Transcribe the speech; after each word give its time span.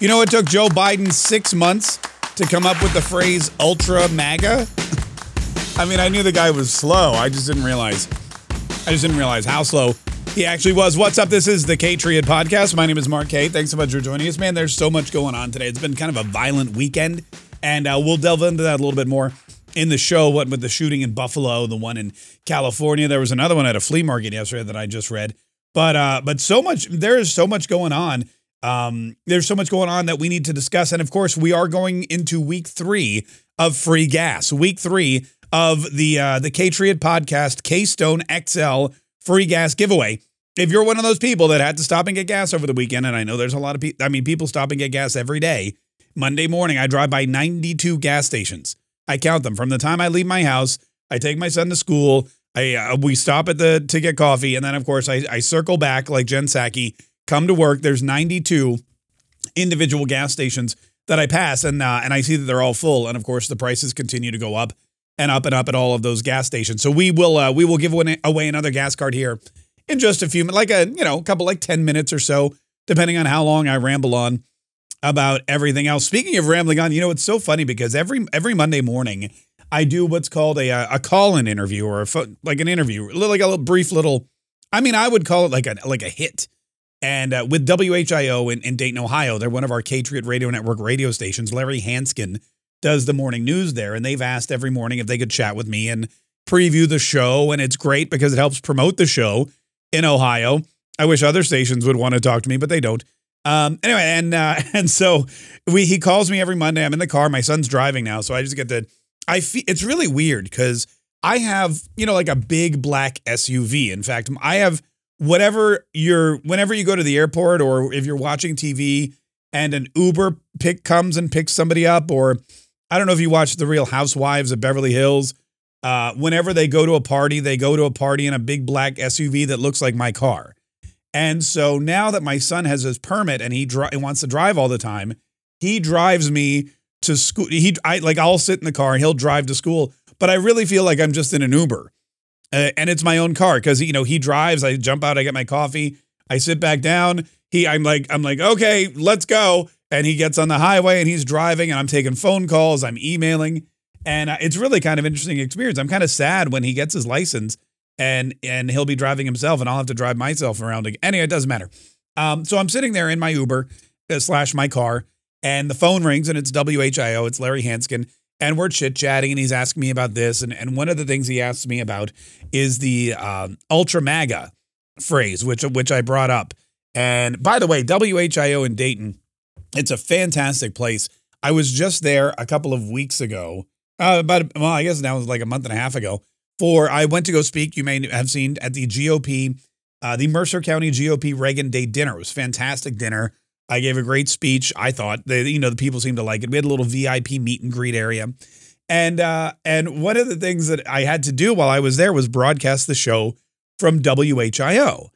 You 0.00 0.06
know, 0.06 0.22
it 0.22 0.30
took 0.30 0.46
Joe 0.46 0.68
Biden 0.68 1.12
six 1.12 1.52
months 1.52 1.96
to 2.36 2.46
come 2.46 2.64
up 2.64 2.80
with 2.80 2.94
the 2.94 3.02
phrase 3.02 3.50
ultra 3.58 4.08
MAGA. 4.08 4.64
I 5.76 5.84
mean, 5.84 5.98
I 5.98 6.08
knew 6.08 6.22
the 6.22 6.30
guy 6.30 6.52
was 6.52 6.72
slow. 6.72 7.14
I 7.14 7.28
just 7.28 7.48
didn't 7.48 7.64
realize. 7.64 8.06
I 8.86 8.92
just 8.92 9.02
didn't 9.02 9.16
realize 9.16 9.44
how 9.44 9.64
slow 9.64 9.94
he 10.36 10.46
actually 10.46 10.74
was. 10.74 10.96
What's 10.96 11.18
up? 11.18 11.30
This 11.30 11.48
is 11.48 11.66
the 11.66 11.76
K 11.76 11.96
Triad 11.96 12.26
podcast. 12.26 12.76
My 12.76 12.86
name 12.86 12.96
is 12.96 13.08
Mark 13.08 13.28
Kaye. 13.28 13.48
Thanks 13.48 13.72
so 13.72 13.76
much 13.76 13.90
for 13.90 14.00
joining 14.00 14.28
us, 14.28 14.38
man. 14.38 14.54
There's 14.54 14.72
so 14.72 14.88
much 14.88 15.10
going 15.10 15.34
on 15.34 15.50
today. 15.50 15.66
It's 15.66 15.80
been 15.80 15.96
kind 15.96 16.16
of 16.16 16.24
a 16.24 16.28
violent 16.28 16.76
weekend, 16.76 17.24
and 17.60 17.88
uh, 17.88 18.00
we'll 18.00 18.18
delve 18.18 18.42
into 18.42 18.62
that 18.62 18.74
a 18.74 18.82
little 18.82 18.94
bit 18.94 19.08
more 19.08 19.32
in 19.74 19.88
the 19.88 19.98
show. 19.98 20.28
What 20.28 20.48
with 20.48 20.60
the 20.60 20.68
shooting 20.68 21.00
in 21.00 21.12
Buffalo, 21.12 21.66
the 21.66 21.76
one 21.76 21.96
in 21.96 22.12
California, 22.46 23.08
there 23.08 23.18
was 23.18 23.32
another 23.32 23.56
one 23.56 23.66
at 23.66 23.74
a 23.74 23.80
flea 23.80 24.04
market 24.04 24.32
yesterday 24.32 24.62
that 24.62 24.76
I 24.76 24.86
just 24.86 25.10
read. 25.10 25.34
But 25.74 25.96
uh, 25.96 26.20
but 26.24 26.38
so 26.38 26.62
much 26.62 26.86
there 26.86 27.18
is 27.18 27.32
so 27.32 27.48
much 27.48 27.68
going 27.68 27.92
on. 27.92 28.26
Um, 28.62 29.16
there's 29.26 29.46
so 29.46 29.54
much 29.54 29.70
going 29.70 29.88
on 29.88 30.06
that 30.06 30.18
we 30.18 30.28
need 30.28 30.44
to 30.46 30.52
discuss, 30.52 30.92
and 30.92 31.00
of 31.00 31.10
course, 31.10 31.36
we 31.36 31.52
are 31.52 31.68
going 31.68 32.04
into 32.04 32.40
week 32.40 32.66
three 32.66 33.26
of 33.58 33.76
free 33.76 34.06
gas. 34.06 34.52
Week 34.52 34.78
three 34.78 35.26
of 35.52 35.96
the 35.96 36.18
uh, 36.18 36.38
the 36.38 36.50
Triad 36.50 37.00
podcast 37.00 37.62
Keystone 37.62 38.22
XL 38.30 38.86
free 39.20 39.46
gas 39.46 39.74
giveaway. 39.74 40.20
If 40.56 40.72
you're 40.72 40.84
one 40.84 40.96
of 40.96 41.04
those 41.04 41.18
people 41.18 41.48
that 41.48 41.60
had 41.60 41.76
to 41.76 41.84
stop 41.84 42.08
and 42.08 42.16
get 42.16 42.26
gas 42.26 42.52
over 42.52 42.66
the 42.66 42.72
weekend, 42.72 43.06
and 43.06 43.14
I 43.14 43.22
know 43.22 43.36
there's 43.36 43.54
a 43.54 43.60
lot 43.60 43.76
of 43.76 43.80
people, 43.80 44.04
I 44.04 44.08
mean, 44.08 44.24
people 44.24 44.46
stop 44.48 44.72
and 44.72 44.78
get 44.78 44.90
gas 44.90 45.14
every 45.14 45.38
day. 45.38 45.74
Monday 46.16 46.48
morning, 46.48 46.78
I 46.78 46.88
drive 46.88 47.10
by 47.10 47.26
92 47.26 47.98
gas 47.98 48.26
stations. 48.26 48.74
I 49.06 49.18
count 49.18 49.44
them 49.44 49.54
from 49.54 49.68
the 49.68 49.78
time 49.78 50.00
I 50.00 50.08
leave 50.08 50.26
my 50.26 50.42
house. 50.42 50.78
I 51.10 51.18
take 51.18 51.38
my 51.38 51.48
son 51.48 51.70
to 51.70 51.76
school. 51.76 52.28
I 52.54 52.74
uh, 52.74 52.96
we 52.96 53.14
stop 53.14 53.48
at 53.48 53.58
the 53.58 53.84
to 53.88 54.00
get 54.00 54.16
coffee, 54.16 54.56
and 54.56 54.64
then 54.64 54.74
of 54.74 54.84
course 54.84 55.08
I, 55.08 55.24
I 55.30 55.38
circle 55.38 55.76
back 55.76 56.10
like 56.10 56.26
Jen 56.26 56.46
Psaki, 56.46 56.94
come 57.28 57.46
to 57.46 57.54
work. 57.54 57.82
There's 57.82 58.02
92 58.02 58.78
individual 59.54 60.06
gas 60.06 60.32
stations 60.32 60.74
that 61.06 61.20
I 61.20 61.28
pass, 61.28 61.62
and 61.62 61.80
uh, 61.80 62.00
and 62.02 62.12
I 62.12 62.22
see 62.22 62.34
that 62.34 62.44
they're 62.44 62.62
all 62.62 62.74
full, 62.74 63.06
and 63.06 63.16
of 63.16 63.22
course 63.22 63.46
the 63.46 63.56
prices 63.56 63.92
continue 63.92 64.32
to 64.32 64.38
go 64.38 64.56
up 64.56 64.72
and 65.16 65.30
up 65.30 65.46
and 65.46 65.54
up 65.54 65.68
at 65.68 65.74
all 65.74 65.94
of 65.94 66.02
those 66.02 66.22
gas 66.22 66.46
stations. 66.46 66.82
So 66.82 66.90
we 66.90 67.10
will 67.10 67.36
uh, 67.36 67.52
we 67.52 67.64
will 67.64 67.78
give 67.78 67.92
away 67.92 68.48
another 68.48 68.70
gas 68.70 68.96
card 68.96 69.14
here 69.14 69.38
in 69.86 69.98
just 69.98 70.22
a 70.22 70.28
few 70.28 70.44
minutes, 70.44 70.56
like 70.56 70.70
a 70.70 70.88
you 70.88 71.04
know 71.04 71.18
a 71.18 71.22
couple 71.22 71.46
like 71.46 71.60
10 71.60 71.84
minutes 71.84 72.12
or 72.12 72.18
so, 72.18 72.54
depending 72.86 73.16
on 73.16 73.26
how 73.26 73.44
long 73.44 73.68
I 73.68 73.76
ramble 73.76 74.14
on 74.14 74.42
about 75.02 75.42
everything 75.46 75.86
else. 75.86 76.04
Speaking 76.04 76.36
of 76.36 76.48
rambling 76.48 76.80
on, 76.80 76.92
you 76.92 77.00
know 77.00 77.10
it's 77.10 77.22
so 77.22 77.38
funny 77.38 77.64
because 77.64 77.94
every 77.94 78.26
every 78.32 78.54
Monday 78.54 78.80
morning 78.80 79.30
I 79.70 79.84
do 79.84 80.06
what's 80.06 80.28
called 80.28 80.58
a 80.58 80.70
a 80.70 80.98
call-in 80.98 81.46
interview 81.46 81.86
or 81.86 82.02
a 82.02 82.06
like 82.42 82.60
an 82.60 82.68
interview, 82.68 83.10
like 83.12 83.40
a 83.40 83.46
little 83.46 83.64
brief 83.64 83.92
little. 83.92 84.26
I 84.70 84.82
mean, 84.82 84.94
I 84.94 85.08
would 85.08 85.24
call 85.24 85.46
it 85.46 85.50
like 85.50 85.66
a 85.66 85.76
like 85.86 86.02
a 86.02 86.08
hit. 86.08 86.48
And 87.00 87.32
uh, 87.32 87.46
with 87.48 87.66
WHIO 87.66 88.52
in, 88.52 88.60
in 88.62 88.76
Dayton, 88.76 88.98
Ohio, 88.98 89.38
they're 89.38 89.50
one 89.50 89.64
of 89.64 89.70
our 89.70 89.82
Patriot 89.82 90.24
Radio 90.24 90.50
Network 90.50 90.80
radio 90.80 91.10
stations. 91.10 91.52
Larry 91.52 91.80
Hansgen 91.80 92.40
does 92.82 93.06
the 93.06 93.12
morning 93.12 93.44
news 93.44 93.74
there, 93.74 93.94
and 93.94 94.04
they've 94.04 94.22
asked 94.22 94.50
every 94.50 94.70
morning 94.70 94.98
if 94.98 95.06
they 95.06 95.18
could 95.18 95.30
chat 95.30 95.56
with 95.56 95.68
me 95.68 95.88
and 95.88 96.08
preview 96.48 96.88
the 96.88 96.98
show. 96.98 97.52
And 97.52 97.60
it's 97.60 97.76
great 97.76 98.10
because 98.10 98.32
it 98.32 98.38
helps 98.38 98.60
promote 98.60 98.96
the 98.96 99.06
show 99.06 99.48
in 99.92 100.04
Ohio. 100.04 100.60
I 100.98 101.04
wish 101.04 101.22
other 101.22 101.44
stations 101.44 101.86
would 101.86 101.96
want 101.96 102.14
to 102.14 102.20
talk 102.20 102.42
to 102.42 102.48
me, 102.48 102.56
but 102.56 102.68
they 102.68 102.80
don't. 102.80 103.04
Um, 103.44 103.78
anyway, 103.82 104.02
and 104.02 104.34
uh, 104.34 104.56
and 104.72 104.90
so 104.90 105.26
we 105.66 105.84
he 105.86 105.98
calls 105.98 106.30
me 106.30 106.40
every 106.40 106.56
Monday. 106.56 106.84
I'm 106.84 106.92
in 106.92 106.98
the 106.98 107.06
car. 107.06 107.28
My 107.28 107.40
son's 107.40 107.68
driving 107.68 108.04
now, 108.04 108.20
so 108.20 108.34
I 108.34 108.42
just 108.42 108.56
get 108.56 108.68
to. 108.68 108.86
I 109.26 109.40
feel 109.40 109.62
it's 109.68 109.82
really 109.82 110.08
weird 110.08 110.44
because 110.44 110.86
I 111.22 111.38
have 111.38 111.80
you 111.96 112.06
know 112.06 112.14
like 112.14 112.28
a 112.28 112.36
big 112.36 112.82
black 112.82 113.20
SUV. 113.24 113.92
In 113.92 114.02
fact, 114.02 114.28
I 114.42 114.56
have 114.56 114.82
whatever 115.18 115.86
you're 115.92 116.36
whenever 116.38 116.74
you 116.74 116.84
go 116.84 116.96
to 116.96 117.02
the 117.02 117.16
airport 117.16 117.60
or 117.60 117.92
if 117.92 118.06
you're 118.06 118.16
watching 118.16 118.56
TV 118.56 119.14
and 119.52 119.74
an 119.74 119.86
Uber 119.94 120.36
pick 120.60 120.84
comes 120.84 121.16
and 121.16 121.30
picks 121.30 121.52
somebody 121.52 121.86
up, 121.86 122.10
or 122.10 122.38
I 122.90 122.98
don't 122.98 123.06
know 123.06 123.12
if 123.12 123.20
you 123.20 123.30
watch 123.30 123.56
the 123.56 123.66
Real 123.66 123.86
Housewives 123.86 124.52
of 124.52 124.60
Beverly 124.60 124.92
Hills. 124.92 125.34
Uh, 125.82 126.12
whenever 126.14 126.52
they 126.52 126.66
go 126.66 126.84
to 126.84 126.96
a 126.96 127.00
party, 127.00 127.38
they 127.38 127.56
go 127.56 127.76
to 127.76 127.84
a 127.84 127.90
party 127.90 128.26
in 128.26 128.34
a 128.34 128.38
big 128.38 128.66
black 128.66 128.94
SUV 128.94 129.46
that 129.46 129.60
looks 129.60 129.80
like 129.80 129.94
my 129.94 130.10
car. 130.10 130.56
And 131.14 131.42
so 131.42 131.78
now 131.78 132.10
that 132.10 132.22
my 132.22 132.38
son 132.38 132.64
has 132.64 132.82
his 132.82 132.98
permit 132.98 133.40
and 133.40 133.52
he 133.52 133.64
dri- 133.64 133.88
wants 133.94 134.20
to 134.20 134.26
drive 134.26 134.58
all 134.58 134.68
the 134.68 134.78
time, 134.78 135.14
he 135.60 135.80
drives 135.80 136.30
me 136.30 136.70
to 137.02 137.16
school. 137.16 137.46
He 137.46 137.74
I 137.84 137.98
like 137.98 138.18
I'll 138.18 138.38
sit 138.38 138.58
in 138.58 138.64
the 138.64 138.72
car 138.72 138.92
and 138.92 139.00
he'll 139.00 139.14
drive 139.14 139.46
to 139.46 139.54
school, 139.54 139.92
but 140.18 140.30
I 140.30 140.34
really 140.34 140.66
feel 140.66 140.84
like 140.84 141.00
I'm 141.00 141.12
just 141.12 141.32
in 141.32 141.42
an 141.42 141.52
Uber. 141.52 141.92
Uh, 142.52 142.70
and 142.76 142.88
it's 142.88 143.04
my 143.04 143.18
own 143.18 143.34
car 143.34 143.56
because 143.56 143.80
you 143.80 143.92
know 143.92 144.04
he 144.04 144.18
drives. 144.18 144.64
I 144.64 144.76
jump 144.76 145.04
out, 145.04 145.18
I 145.18 145.22
get 145.22 145.34
my 145.34 145.44
coffee, 145.44 145.96
I 146.30 146.38
sit 146.38 146.60
back 146.60 146.80
down. 146.80 147.28
He, 147.50 147.66
I'm 147.66 147.82
like, 147.82 148.06
I'm 148.10 148.22
like, 148.22 148.40
okay, 148.40 148.88
let's 148.94 149.24
go. 149.24 149.70
And 149.90 150.06
he 150.06 150.16
gets 150.16 150.36
on 150.38 150.48
the 150.48 150.58
highway 150.58 151.00
and 151.00 151.08
he's 151.08 151.24
driving, 151.24 151.70
and 151.70 151.78
I'm 151.78 151.86
taking 151.86 152.14
phone 152.14 152.46
calls, 152.46 152.84
I'm 152.84 152.98
emailing, 152.98 153.66
and 154.04 154.30
uh, 154.30 154.36
it's 154.40 154.56
really 154.56 154.80
kind 154.80 155.00
of 155.00 155.06
interesting 155.06 155.38
experience. 155.38 155.78
I'm 155.78 155.88
kind 155.88 156.02
of 156.02 156.10
sad 156.10 156.52
when 156.52 156.62
he 156.62 156.72
gets 156.72 156.94
his 156.94 157.06
license 157.06 157.56
and 157.98 158.34
and 158.42 158.70
he'll 158.70 158.84
be 158.84 158.94
driving 158.94 159.26
himself, 159.26 159.60
and 159.60 159.68
I'll 159.68 159.76
have 159.76 159.86
to 159.86 159.94
drive 159.94 160.16
myself 160.16 160.62
around. 160.62 160.86
Again. 160.86 160.98
Anyway, 161.02 161.24
it 161.24 161.30
doesn't 161.30 161.48
matter. 161.48 161.68
Um, 162.16 162.44
so 162.44 162.58
I'm 162.58 162.68
sitting 162.68 162.92
there 162.92 163.10
in 163.10 163.18
my 163.18 163.30
Uber 163.30 163.68
uh, 164.10 164.18
slash 164.20 164.54
my 164.54 164.68
car, 164.68 165.04
and 165.42 165.68
the 165.68 165.74
phone 165.74 166.04
rings, 166.04 166.28
and 166.28 166.38
it's 166.38 166.50
WHIO. 166.52 167.26
It's 167.26 167.40
Larry 167.40 167.62
Hansgen, 167.62 168.08
and 168.40 168.56
we're 168.56 168.68
chit 168.68 168.94
chatting, 168.96 169.32
and 169.32 169.38
he's 169.38 169.52
asking 169.52 169.80
me 169.80 169.90
about 169.90 170.14
this, 170.14 170.42
and 170.42 170.52
and 170.52 170.76
one 170.76 170.88
of 170.88 170.96
the 170.96 171.04
things 171.04 171.26
he 171.26 171.40
asked 171.40 171.66
me 171.66 171.80
about 171.80 172.12
is 172.52 172.78
the 172.78 173.14
um, 173.14 173.58
ultra 173.70 174.00
MAGA 174.00 174.52
phrase, 175.00 175.44
which 175.44 175.62
which 175.62 175.92
I 175.92 176.00
brought 176.00 176.30
up. 176.30 176.54
And 176.94 177.42
by 177.42 177.58
the 177.58 177.66
way, 177.66 177.82
WHIO 177.84 178.64
in 178.64 178.74
Dayton, 178.74 179.18
it's 179.76 179.90
a 179.90 179.96
fantastic 179.96 180.74
place. 180.74 181.08
I 181.42 181.52
was 181.52 181.72
just 181.72 182.02
there 182.02 182.34
a 182.38 182.46
couple 182.46 182.72
of 182.72 182.88
weeks 182.88 183.20
ago, 183.20 183.66
uh, 183.98 184.18
about 184.20 184.52
well, 184.56 184.64
I 184.66 184.82
guess 184.82 185.00
now 185.00 185.16
was 185.16 185.28
like 185.28 185.42
a 185.42 185.46
month 185.46 185.64
and 185.64 185.72
a 185.72 185.76
half 185.76 185.94
ago. 185.94 186.22
For 186.58 186.90
I 186.90 187.04
went 187.04 187.26
to 187.26 187.32
go 187.32 187.42
speak. 187.42 187.76
You 187.76 187.84
may 187.84 188.08
have 188.08 188.30
seen 188.30 188.56
at 188.60 188.74
the 188.74 188.86
GOP, 188.86 189.60
uh, 190.02 190.16
the 190.16 190.26
Mercer 190.26 190.60
County 190.60 190.90
GOP 190.90 191.38
Reagan 191.38 191.70
Day 191.70 191.86
dinner. 191.86 192.16
It 192.16 192.18
was 192.18 192.32
fantastic 192.32 192.96
dinner. 192.96 193.34
I 193.68 193.80
gave 193.80 193.96
a 193.96 194.02
great 194.02 194.28
speech. 194.28 194.72
I 194.76 194.90
thought 194.90 195.20
they, 195.26 195.42
you 195.42 195.58
know, 195.58 195.70
the 195.70 195.76
people 195.76 196.00
seemed 196.00 196.16
to 196.16 196.22
like 196.22 196.42
it. 196.42 196.50
We 196.50 196.56
had 196.56 196.64
a 196.64 196.68
little 196.68 196.84
VIP 196.84 197.32
meet 197.32 197.62
and 197.62 197.72
greet 197.72 197.94
area. 197.94 198.32
And 198.88 199.20
uh, 199.20 199.52
and 199.64 200.02
one 200.02 200.16
of 200.16 200.28
the 200.28 200.36
things 200.36 200.68
that 200.68 200.88
I 200.88 201.02
had 201.02 201.22
to 201.24 201.32
do 201.32 201.52
while 201.52 201.68
I 201.68 201.80
was 201.80 201.96
there 201.98 202.12
was 202.12 202.28
broadcast 202.28 202.86
the 202.86 202.94
show 202.94 203.36
from 203.78 204.00
WHIO. 204.00 205.10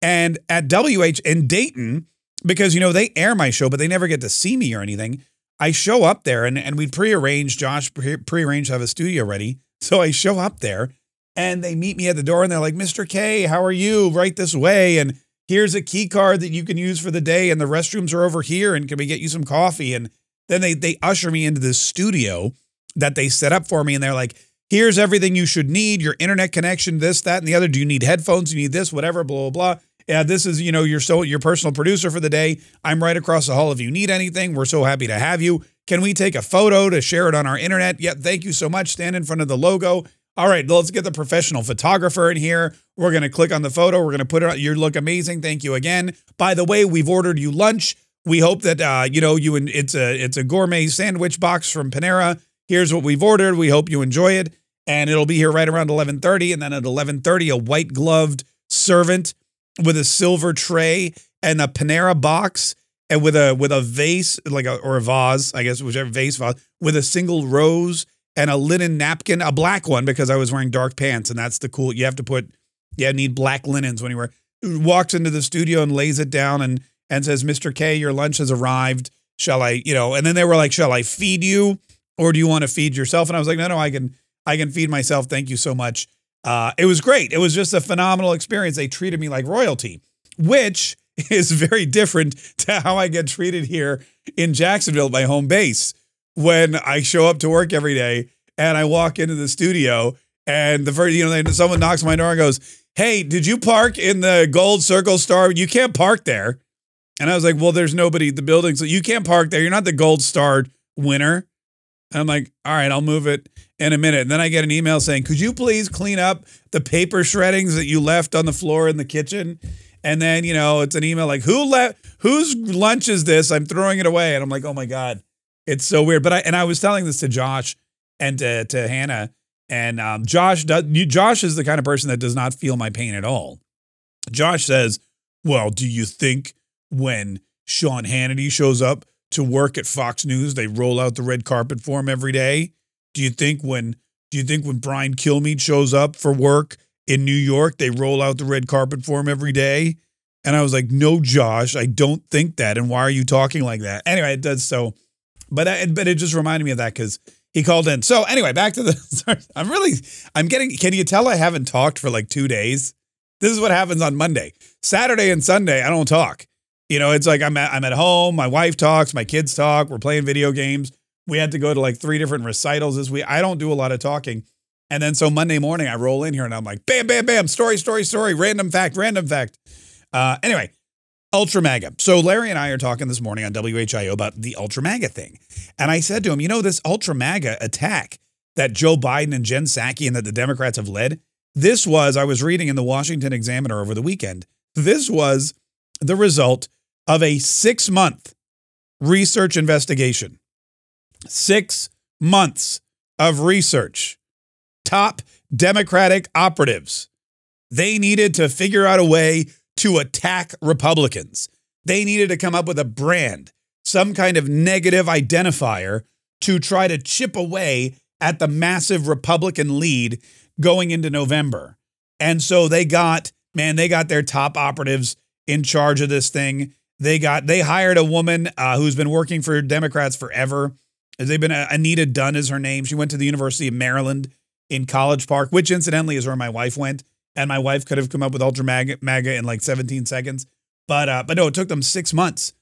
And 0.00 0.38
at 0.48 0.72
WH 0.72 1.20
in 1.24 1.46
Dayton, 1.46 2.06
because 2.44 2.74
you 2.74 2.80
know 2.80 2.92
they 2.92 3.12
air 3.16 3.34
my 3.34 3.50
show, 3.50 3.68
but 3.68 3.78
they 3.78 3.88
never 3.88 4.06
get 4.06 4.20
to 4.22 4.28
see 4.30 4.56
me 4.56 4.74
or 4.74 4.80
anything. 4.80 5.22
I 5.60 5.72
show 5.72 6.04
up 6.04 6.24
there 6.24 6.44
and, 6.44 6.56
and 6.56 6.78
we 6.78 6.86
prearranged, 6.86 7.58
Josh 7.58 7.92
prearranged 7.92 8.68
to 8.68 8.74
have 8.74 8.82
a 8.82 8.86
studio 8.86 9.24
ready. 9.24 9.58
So 9.80 10.00
I 10.00 10.12
show 10.12 10.38
up 10.38 10.60
there 10.60 10.90
and 11.34 11.62
they 11.64 11.74
meet 11.74 11.96
me 11.96 12.08
at 12.08 12.16
the 12.16 12.22
door 12.22 12.42
and 12.42 12.52
they're 12.52 12.60
like, 12.60 12.74
Mr. 12.74 13.08
Kaye, 13.08 13.42
how 13.42 13.62
are 13.62 13.72
you? 13.72 14.10
Right 14.10 14.34
this 14.34 14.54
way. 14.54 14.98
And 14.98 15.18
here's 15.48 15.74
a 15.74 15.82
key 15.82 16.08
card 16.08 16.40
that 16.40 16.52
you 16.52 16.64
can 16.64 16.76
use 16.76 17.00
for 17.00 17.10
the 17.10 17.20
day. 17.20 17.50
And 17.50 17.60
the 17.60 17.64
restrooms 17.64 18.14
are 18.14 18.24
over 18.24 18.42
here. 18.42 18.74
And 18.74 18.86
can 18.86 18.98
we 18.98 19.06
get 19.06 19.20
you 19.20 19.28
some 19.28 19.44
coffee? 19.44 19.94
And 19.94 20.10
then 20.48 20.60
they 20.60 20.74
they 20.74 20.98
usher 21.02 21.30
me 21.30 21.44
into 21.44 21.60
this 21.60 21.80
studio 21.80 22.52
that 22.94 23.14
they 23.14 23.28
set 23.28 23.52
up 23.52 23.66
for 23.66 23.82
me. 23.82 23.94
And 23.94 24.02
they're 24.02 24.14
like, 24.14 24.36
here's 24.70 24.98
everything 24.98 25.34
you 25.34 25.46
should 25.46 25.70
need, 25.70 26.00
your 26.02 26.16
internet 26.18 26.52
connection, 26.52 26.98
this, 26.98 27.20
that, 27.22 27.38
and 27.38 27.48
the 27.48 27.54
other. 27.54 27.68
Do 27.68 27.78
you 27.80 27.86
need 27.86 28.02
headphones? 28.02 28.52
You 28.52 28.60
need 28.60 28.72
this, 28.72 28.92
whatever, 28.92 29.24
blah, 29.24 29.50
blah, 29.50 29.74
blah 29.74 29.80
yeah, 30.08 30.22
this 30.22 30.46
is, 30.46 30.60
you 30.60 30.72
know, 30.72 30.84
your 30.84 31.00
so 31.00 31.22
your 31.22 31.38
personal 31.38 31.72
producer 31.72 32.10
for 32.10 32.18
the 32.18 32.30
day. 32.30 32.60
I'm 32.82 33.02
right 33.02 33.16
across 33.16 33.46
the 33.46 33.54
hall. 33.54 33.70
If 33.70 33.78
you 33.80 33.90
need 33.90 34.10
anything, 34.10 34.54
we're 34.54 34.64
so 34.64 34.84
happy 34.84 35.06
to 35.06 35.18
have 35.18 35.42
you. 35.42 35.62
Can 35.86 36.00
we 36.00 36.14
take 36.14 36.34
a 36.34 36.42
photo 36.42 36.88
to 36.88 37.02
share 37.02 37.28
it 37.28 37.34
on 37.34 37.46
our 37.46 37.58
internet? 37.58 38.00
Yeah, 38.00 38.14
thank 38.14 38.42
you 38.42 38.52
so 38.52 38.70
much. 38.70 38.88
Stand 38.88 39.14
in 39.14 39.24
front 39.24 39.42
of 39.42 39.48
the 39.48 39.58
logo. 39.58 40.04
All 40.38 40.48
right, 40.48 40.64
let's 40.68 40.92
get 40.92 41.02
the 41.02 41.10
professional 41.10 41.64
photographer 41.64 42.30
in 42.30 42.36
here. 42.36 42.76
We're 42.96 43.10
going 43.10 43.24
to 43.24 43.28
click 43.28 43.50
on 43.50 43.62
the 43.62 43.70
photo. 43.70 43.98
We're 43.98 44.12
going 44.12 44.20
to 44.20 44.24
put 44.24 44.44
it 44.44 44.48
on. 44.48 44.60
You 44.60 44.72
look 44.76 44.94
amazing. 44.94 45.42
Thank 45.42 45.64
you 45.64 45.74
again. 45.74 46.14
By 46.36 46.54
the 46.54 46.62
way, 46.64 46.84
we've 46.84 47.08
ordered 47.08 47.40
you 47.40 47.50
lunch. 47.50 47.96
We 48.24 48.38
hope 48.38 48.62
that 48.62 48.80
uh, 48.80 49.08
you 49.10 49.20
know 49.20 49.34
you 49.34 49.56
and 49.56 49.68
it's 49.68 49.96
a 49.96 50.16
it's 50.16 50.36
a 50.36 50.44
gourmet 50.44 50.86
sandwich 50.86 51.40
box 51.40 51.72
from 51.72 51.90
Panera. 51.90 52.40
Here's 52.68 52.94
what 52.94 53.02
we've 53.02 53.22
ordered. 53.22 53.56
We 53.56 53.70
hope 53.70 53.90
you 53.90 54.00
enjoy 54.00 54.34
it. 54.34 54.54
And 54.86 55.10
it'll 55.10 55.26
be 55.26 55.34
here 55.34 55.50
right 55.50 55.68
around 55.68 55.90
11:30 55.90 56.52
and 56.52 56.62
then 56.62 56.72
at 56.72 56.84
11:30 56.84 57.52
a 57.52 57.56
white 57.56 57.92
gloved 57.92 58.44
servant 58.70 59.34
with 59.82 59.96
a 59.96 60.04
silver 60.04 60.52
tray 60.52 61.14
and 61.42 61.60
a 61.60 61.66
Panera 61.66 62.18
box 62.18 62.76
and 63.10 63.24
with 63.24 63.34
a 63.34 63.54
with 63.54 63.72
a 63.72 63.80
vase 63.80 64.38
like 64.46 64.66
a 64.66 64.76
or 64.76 64.98
a 64.98 65.00
vase, 65.00 65.52
I 65.52 65.64
guess 65.64 65.82
whichever 65.82 66.10
vase 66.10 66.36
vase 66.36 66.54
with 66.80 66.94
a 66.94 67.02
single 67.02 67.48
rose 67.48 68.06
and 68.38 68.50
a 68.50 68.56
linen 68.56 68.96
napkin, 68.96 69.42
a 69.42 69.50
black 69.50 69.88
one 69.88 70.04
because 70.04 70.30
I 70.30 70.36
was 70.36 70.52
wearing 70.52 70.70
dark 70.70 70.96
pants 70.96 71.28
and 71.28 71.38
that's 71.38 71.58
the 71.58 71.68
cool. 71.68 71.92
You 71.92 72.04
have 72.04 72.16
to 72.16 72.24
put 72.24 72.48
yeah, 72.96 73.12
need 73.12 73.34
black 73.34 73.66
linens 73.66 74.02
when 74.02 74.10
you 74.10 74.16
wear. 74.16 74.30
Walks 74.62 75.14
into 75.14 75.30
the 75.30 75.42
studio 75.42 75.82
and 75.82 75.92
lays 75.92 76.18
it 76.18 76.30
down 76.30 76.62
and 76.62 76.80
and 77.10 77.24
says, 77.24 77.44
"Mr. 77.44 77.74
Kaye, 77.74 77.96
your 77.96 78.12
lunch 78.12 78.38
has 78.38 78.50
arrived. 78.50 79.10
Shall 79.38 79.62
I, 79.62 79.82
you 79.84 79.94
know?" 79.94 80.14
And 80.14 80.24
then 80.24 80.34
they 80.34 80.44
were 80.44 80.56
like, 80.56 80.72
"Shall 80.72 80.92
I 80.92 81.02
feed 81.02 81.44
you 81.44 81.78
or 82.16 82.32
do 82.32 82.38
you 82.38 82.48
want 82.48 82.62
to 82.62 82.68
feed 82.68 82.96
yourself?" 82.96 83.28
And 83.28 83.36
I 83.36 83.38
was 83.38 83.48
like, 83.48 83.58
"No, 83.58 83.68
no, 83.68 83.78
I 83.78 83.90
can 83.90 84.14
I 84.46 84.56
can 84.56 84.70
feed 84.70 84.90
myself. 84.90 85.26
Thank 85.26 85.50
you 85.50 85.56
so 85.56 85.74
much." 85.74 86.08
Uh, 86.44 86.72
it 86.78 86.86
was 86.86 87.00
great. 87.00 87.32
It 87.32 87.38
was 87.38 87.54
just 87.54 87.74
a 87.74 87.80
phenomenal 87.80 88.32
experience. 88.32 88.76
They 88.76 88.88
treated 88.88 89.20
me 89.20 89.28
like 89.28 89.46
royalty, 89.46 90.00
which 90.38 90.96
is 91.30 91.50
very 91.50 91.86
different 91.86 92.36
to 92.58 92.80
how 92.80 92.96
I 92.96 93.08
get 93.08 93.26
treated 93.26 93.66
here 93.66 94.04
in 94.36 94.54
Jacksonville, 94.54 95.08
my 95.08 95.22
home 95.22 95.46
base, 95.46 95.94
when 96.38 96.76
I 96.76 97.02
show 97.02 97.26
up 97.26 97.38
to 97.40 97.50
work 97.50 97.72
every 97.72 97.94
day 97.94 98.28
and 98.56 98.78
I 98.78 98.84
walk 98.84 99.18
into 99.18 99.34
the 99.34 99.48
studio 99.48 100.16
and 100.46 100.86
the 100.86 100.92
first, 100.92 101.16
you 101.16 101.28
know, 101.28 101.50
someone 101.50 101.80
knocks 101.80 102.04
my 102.04 102.14
door 102.14 102.30
and 102.30 102.38
goes, 102.38 102.84
Hey, 102.94 103.24
did 103.24 103.44
you 103.44 103.58
park 103.58 103.98
in 103.98 104.20
the 104.20 104.48
Gold 104.48 104.84
Circle 104.84 105.18
Star? 105.18 105.50
You 105.50 105.66
can't 105.66 105.94
park 105.94 106.24
there. 106.24 106.60
And 107.18 107.28
I 107.28 107.34
was 107.34 107.42
like, 107.42 107.56
Well, 107.60 107.72
there's 107.72 107.92
nobody 107.92 108.28
at 108.28 108.36
the 108.36 108.42
building, 108.42 108.76
so 108.76 108.84
you 108.84 109.02
can't 109.02 109.26
park 109.26 109.50
there. 109.50 109.60
You're 109.60 109.72
not 109.72 109.84
the 109.84 109.92
Gold 109.92 110.22
Star 110.22 110.64
winner. 110.96 111.44
And 112.12 112.20
I'm 112.20 112.28
like, 112.28 112.52
All 112.64 112.72
right, 112.72 112.92
I'll 112.92 113.00
move 113.00 113.26
it 113.26 113.48
in 113.80 113.92
a 113.92 113.98
minute. 113.98 114.20
And 114.20 114.30
then 114.30 114.40
I 114.40 114.48
get 114.48 114.62
an 114.62 114.70
email 114.70 115.00
saying, 115.00 115.24
Could 115.24 115.40
you 115.40 115.52
please 115.52 115.88
clean 115.88 116.20
up 116.20 116.44
the 116.70 116.80
paper 116.80 117.24
shreddings 117.24 117.74
that 117.74 117.86
you 117.86 118.00
left 118.00 118.36
on 118.36 118.46
the 118.46 118.52
floor 118.52 118.88
in 118.88 118.96
the 118.96 119.04
kitchen? 119.04 119.58
And 120.04 120.22
then, 120.22 120.44
you 120.44 120.54
know, 120.54 120.82
it's 120.82 120.94
an 120.94 121.02
email 121.02 121.26
like, 121.26 121.42
Who 121.42 121.64
left 121.64 121.98
whose 122.18 122.54
lunch 122.54 123.08
is 123.08 123.24
this? 123.24 123.50
I'm 123.50 123.66
throwing 123.66 123.98
it 123.98 124.06
away. 124.06 124.34
And 124.34 124.42
I'm 124.42 124.48
like, 124.48 124.64
oh 124.64 124.74
my 124.74 124.86
God. 124.86 125.20
It's 125.68 125.84
so 125.84 126.02
weird. 126.02 126.22
But 126.22 126.32
I 126.32 126.38
and 126.38 126.56
I 126.56 126.64
was 126.64 126.80
telling 126.80 127.04
this 127.04 127.20
to 127.20 127.28
Josh 127.28 127.76
and 128.18 128.38
to, 128.38 128.64
to 128.64 128.88
Hannah. 128.88 129.30
And 129.68 130.00
um, 130.00 130.24
Josh 130.24 130.64
does 130.64 130.84
Josh 130.84 131.44
is 131.44 131.56
the 131.56 131.64
kind 131.64 131.78
of 131.78 131.84
person 131.84 132.08
that 132.08 132.16
does 132.16 132.34
not 132.34 132.54
feel 132.54 132.76
my 132.76 132.88
pain 132.88 133.14
at 133.14 133.24
all. 133.24 133.60
Josh 134.30 134.64
says, 134.64 134.98
Well, 135.44 135.68
do 135.70 135.86
you 135.86 136.06
think 136.06 136.54
when 136.90 137.40
Sean 137.66 138.04
Hannity 138.04 138.50
shows 138.50 138.80
up 138.80 139.04
to 139.32 139.44
work 139.44 139.76
at 139.76 139.86
Fox 139.86 140.24
News, 140.24 140.54
they 140.54 140.66
roll 140.66 140.98
out 140.98 141.16
the 141.16 141.22
red 141.22 141.44
carpet 141.44 141.82
for 141.82 142.00
him 142.00 142.08
every 142.08 142.32
day? 142.32 142.72
Do 143.12 143.22
you 143.22 143.30
think 143.30 143.62
when 143.62 143.96
do 144.30 144.38
you 144.38 144.44
think 144.44 144.64
when 144.64 144.78
Brian 144.78 145.14
Kilmeade 145.14 145.60
shows 145.60 145.92
up 145.92 146.16
for 146.16 146.32
work 146.32 146.76
in 147.06 147.26
New 147.26 147.32
York, 147.32 147.76
they 147.76 147.90
roll 147.90 148.22
out 148.22 148.38
the 148.38 148.44
red 148.44 148.66
carpet 148.66 149.04
for 149.04 149.20
him 149.20 149.28
every 149.28 149.52
day? 149.52 149.96
And 150.44 150.56
I 150.56 150.62
was 150.62 150.72
like, 150.72 150.90
no, 150.90 151.20
Josh, 151.20 151.76
I 151.76 151.84
don't 151.86 152.22
think 152.30 152.56
that. 152.56 152.78
And 152.78 152.88
why 152.88 153.00
are 153.00 153.10
you 153.10 153.24
talking 153.24 153.62
like 153.62 153.82
that? 153.82 154.02
Anyway, 154.06 154.32
it 154.32 154.40
does 154.40 154.64
so. 154.64 154.94
But 155.50 155.68
I, 155.68 155.86
but 155.86 156.06
it 156.08 156.16
just 156.16 156.34
reminded 156.34 156.64
me 156.64 156.70
of 156.72 156.78
that 156.78 156.94
because 156.94 157.18
he 157.52 157.62
called 157.62 157.88
in. 157.88 158.02
So 158.02 158.24
anyway, 158.24 158.52
back 158.52 158.74
to 158.74 158.82
the. 158.82 158.92
Sorry, 158.92 159.38
I'm 159.56 159.70
really 159.70 159.92
I'm 160.34 160.46
getting. 160.46 160.70
Can 160.76 160.92
you 160.92 161.04
tell 161.04 161.28
I 161.28 161.36
haven't 161.36 161.66
talked 161.66 161.98
for 161.98 162.10
like 162.10 162.28
two 162.28 162.48
days? 162.48 162.94
This 163.40 163.52
is 163.52 163.60
what 163.60 163.70
happens 163.70 164.02
on 164.02 164.16
Monday, 164.16 164.52
Saturday, 164.82 165.30
and 165.30 165.42
Sunday. 165.42 165.82
I 165.82 165.90
don't 165.90 166.08
talk. 166.08 166.46
You 166.88 166.98
know, 166.98 167.12
it's 167.12 167.26
like 167.26 167.42
I'm 167.42 167.56
at 167.56 167.72
I'm 167.72 167.84
at 167.84 167.92
home. 167.92 168.36
My 168.36 168.46
wife 168.46 168.76
talks. 168.76 169.14
My 169.14 169.24
kids 169.24 169.54
talk. 169.54 169.88
We're 169.88 169.98
playing 169.98 170.24
video 170.24 170.52
games. 170.52 170.92
We 171.26 171.38
had 171.38 171.52
to 171.52 171.58
go 171.58 171.74
to 171.74 171.80
like 171.80 171.98
three 171.98 172.18
different 172.18 172.44
recitals 172.44 172.96
this 172.96 173.10
week. 173.10 173.24
I 173.28 173.40
don't 173.42 173.58
do 173.58 173.70
a 173.70 173.74
lot 173.74 173.92
of 173.92 174.00
talking. 174.00 174.44
And 174.90 175.02
then 175.02 175.14
so 175.14 175.28
Monday 175.28 175.58
morning, 175.58 175.86
I 175.86 175.96
roll 175.96 176.24
in 176.24 176.32
here 176.32 176.46
and 176.46 176.54
I'm 176.54 176.64
like, 176.64 176.86
bam, 176.86 177.06
bam, 177.06 177.26
bam, 177.26 177.46
story, 177.46 177.76
story, 177.76 178.04
story, 178.04 178.32
random 178.32 178.70
fact, 178.70 178.96
random 178.96 179.26
fact. 179.26 179.58
Uh, 180.12 180.38
anyway, 180.42 180.70
Ultra 181.32 181.60
MAGA. 181.60 181.94
So 181.98 182.20
Larry 182.20 182.48
and 182.48 182.58
I 182.58 182.70
are 182.70 182.78
talking 182.78 183.08
this 183.08 183.20
morning 183.20 183.44
on 183.44 183.52
WHIO 183.52 184.12
about 184.12 184.34
the 184.36 184.56
Ultra 184.56 184.82
MAGA 184.82 185.08
thing. 185.08 185.38
And 185.78 185.90
I 185.90 186.00
said 186.00 186.24
to 186.24 186.32
him, 186.32 186.40
you 186.40 186.48
know, 186.48 186.62
this 186.62 186.80
Ultra 186.84 187.14
MAGA 187.14 187.58
attack 187.60 188.18
that 188.56 188.72
Joe 188.72 188.96
Biden 188.96 189.34
and 189.34 189.44
Jen 189.44 189.64
Psaki 189.64 190.06
and 190.06 190.16
that 190.16 190.24
the 190.24 190.32
Democrats 190.32 190.78
have 190.78 190.88
led, 190.88 191.20
this 191.54 191.86
was, 191.86 192.16
I 192.16 192.24
was 192.24 192.42
reading 192.42 192.68
in 192.68 192.76
the 192.76 192.82
Washington 192.82 193.32
Examiner 193.32 193.80
over 193.80 193.94
the 193.94 194.02
weekend, 194.02 194.46
this 194.74 195.10
was 195.10 195.54
the 196.00 196.16
result 196.16 196.68
of 197.06 197.22
a 197.22 197.38
six 197.38 197.90
month 197.90 198.34
research 199.00 199.56
investigation. 199.56 200.38
Six 201.26 201.90
months 202.20 202.80
of 203.18 203.40
research. 203.40 204.18
Top 204.84 205.20
Democratic 205.54 206.28
operatives. 206.34 207.08
They 207.70 207.98
needed 207.98 208.34
to 208.34 208.48
figure 208.48 208.86
out 208.86 208.98
a 208.98 209.04
way 209.04 209.46
to 209.78 209.98
attack 209.98 210.54
Republicans. 210.60 211.48
They 211.84 212.04
needed 212.04 212.28
to 212.28 212.36
come 212.36 212.54
up 212.54 212.66
with 212.66 212.78
a 212.78 212.84
brand, 212.84 213.52
some 213.84 214.12
kind 214.12 214.36
of 214.36 214.48
negative 214.48 215.06
identifier 215.06 216.02
to 216.42 216.58
try 216.58 216.88
to 216.88 216.98
chip 216.98 217.36
away 217.36 217.94
at 218.20 218.38
the 218.38 218.48
massive 218.48 219.08
Republican 219.08 219.78
lead 219.78 220.20
going 220.60 220.90
into 220.90 221.10
November. 221.10 221.76
And 222.20 222.42
so 222.42 222.68
they 222.68 222.84
got, 222.84 223.32
man, 223.54 223.76
they 223.76 223.88
got 223.88 224.08
their 224.08 224.22
top 224.22 224.56
operatives 224.56 225.16
in 225.46 225.62
charge 225.62 226.00
of 226.00 226.08
this 226.08 226.28
thing. 226.28 226.74
They 226.98 227.18
got, 227.18 227.46
they 227.46 227.60
hired 227.60 227.96
a 227.96 228.04
woman 228.04 228.50
uh, 228.58 228.76
who's 228.76 228.96
been 228.96 229.10
working 229.10 229.40
for 229.40 229.62
Democrats 229.62 230.16
forever. 230.16 230.72
They've 231.18 231.40
been, 231.40 231.52
uh, 231.52 231.68
Anita 231.70 232.06
Dunn 232.06 232.34
is 232.34 232.48
her 232.48 232.58
name. 232.58 232.84
She 232.84 232.96
went 232.96 233.12
to 233.12 233.16
the 233.16 233.26
University 233.26 233.68
of 233.68 233.74
Maryland 233.74 234.32
in 234.68 234.86
College 234.86 235.28
Park, 235.28 235.50
which 235.50 235.70
incidentally 235.70 236.16
is 236.16 236.26
where 236.26 236.36
my 236.36 236.48
wife 236.48 236.76
went 236.76 237.04
and 237.38 237.48
my 237.48 237.58
wife 237.58 237.86
could 237.86 237.98
have 237.98 238.10
come 238.10 238.22
up 238.22 238.32
with 238.32 238.42
Ultra 238.42 238.64
MAGA, 238.64 238.98
MAGA 239.00 239.36
in 239.36 239.44
like 239.44 239.62
17 239.62 240.06
seconds. 240.06 240.44
But 240.88 241.08
uh, 241.08 241.22
but 241.26 241.36
no, 241.36 241.46
it 241.46 241.54
took 241.54 241.68
them 241.68 241.82
six 241.82 242.12
months, 242.12 242.52